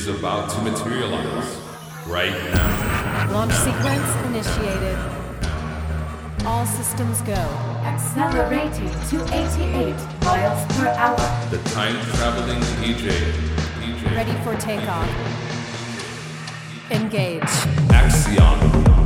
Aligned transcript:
is 0.00 0.08
about 0.08 0.48
to 0.48 0.58
materialize 0.62 1.58
right 2.06 2.32
now. 2.54 3.32
Launch 3.32 3.52
sequence 3.52 4.10
initiated. 4.28 4.98
All 6.46 6.64
systems 6.64 7.20
go. 7.20 7.34
Accelerating 7.84 8.88
to 9.10 9.22
88 9.30 9.94
miles 10.24 10.76
per 10.76 10.88
hour. 10.88 11.50
The 11.50 11.58
time 11.74 12.00
traveling 12.16 12.60
EJ. 12.80 13.10
EJ. 13.82 14.16
Ready 14.16 14.32
for 14.42 14.56
takeoff. 14.56 15.10
Engage. 16.90 17.42
Axion. 17.92 18.99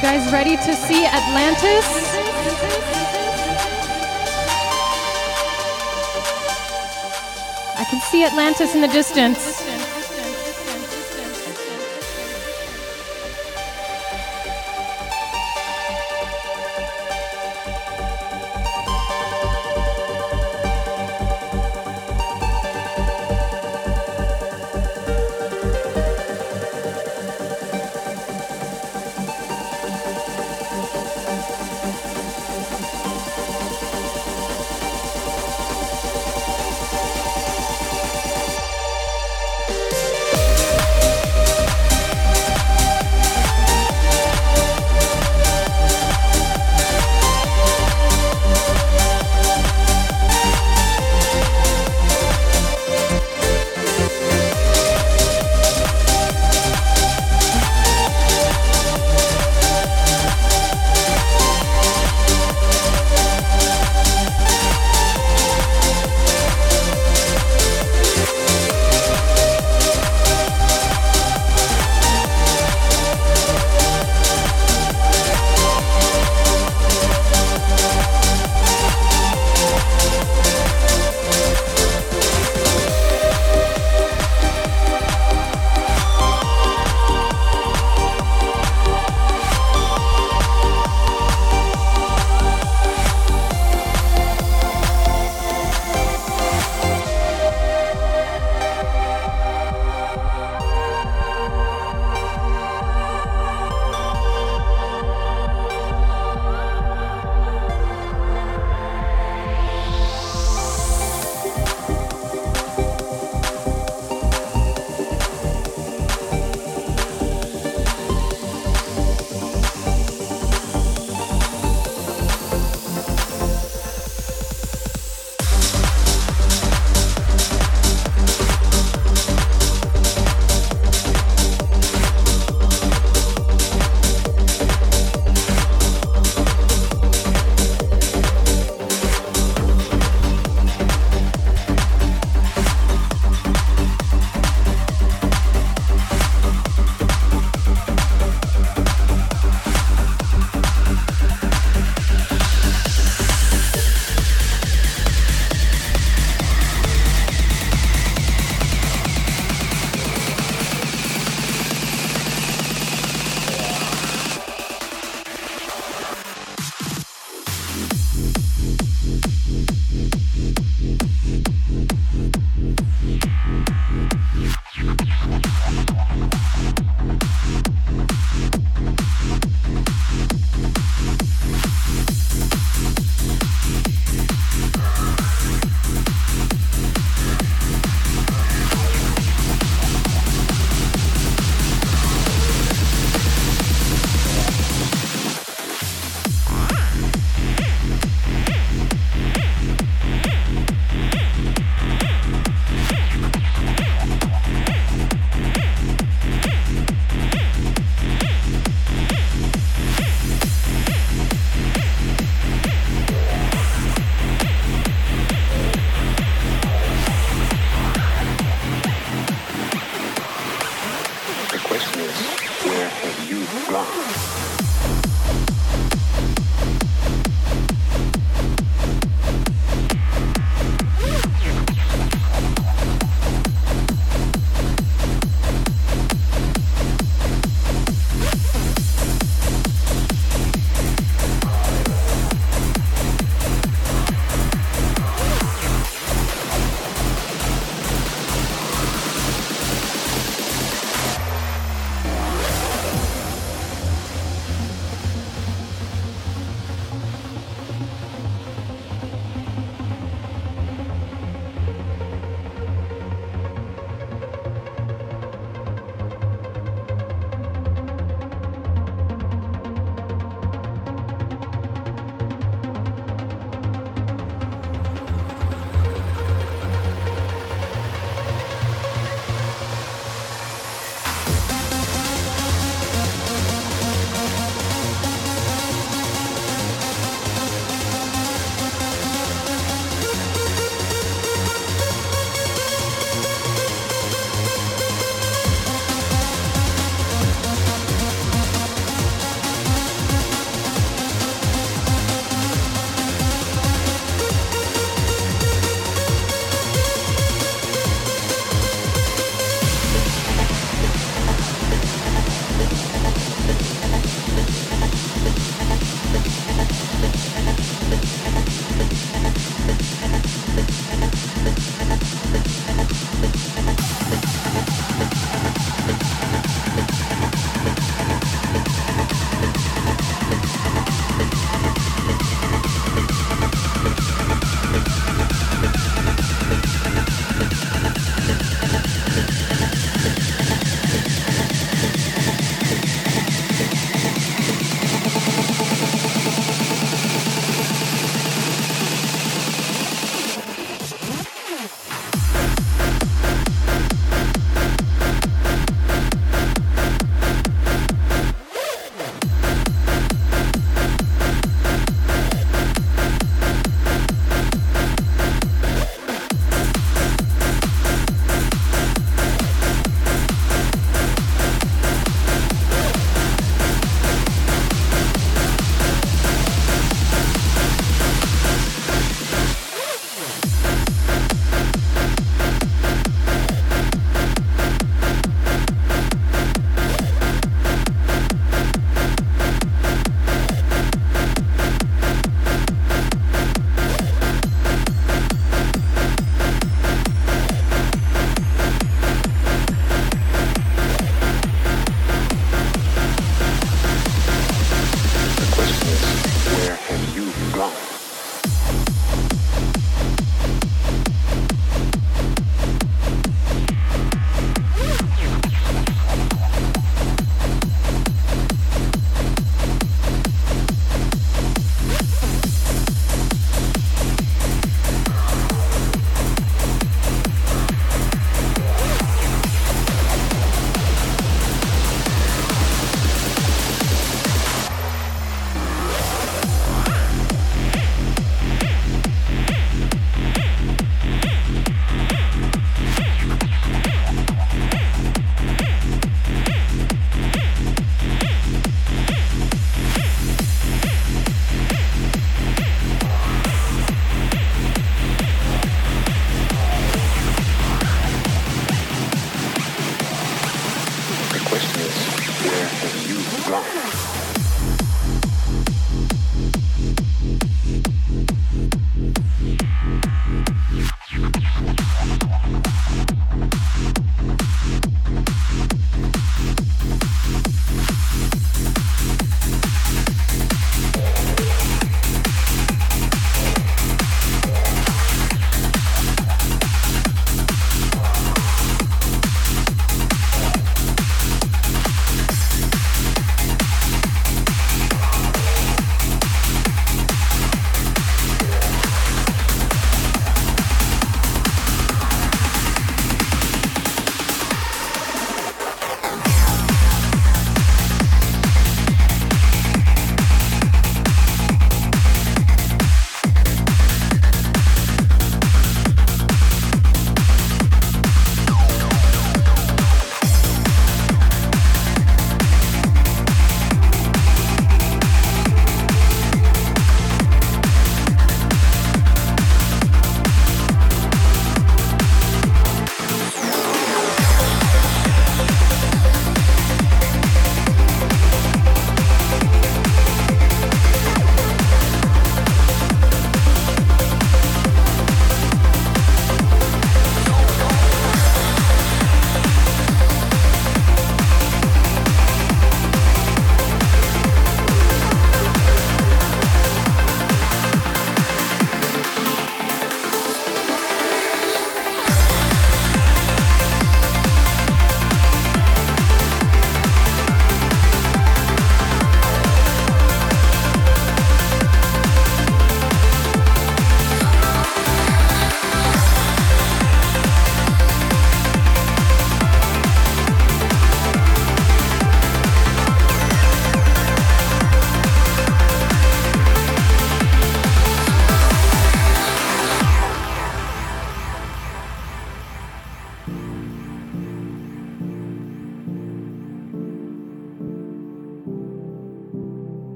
You 0.00 0.06
guys 0.06 0.32
ready 0.32 0.56
to 0.56 0.74
see 0.74 1.04
Atlantis? 1.04 1.84
I 7.76 7.84
can 7.90 8.00
see 8.10 8.24
Atlantis 8.24 8.74
in 8.74 8.80
the 8.80 8.88
distance. 8.88 9.59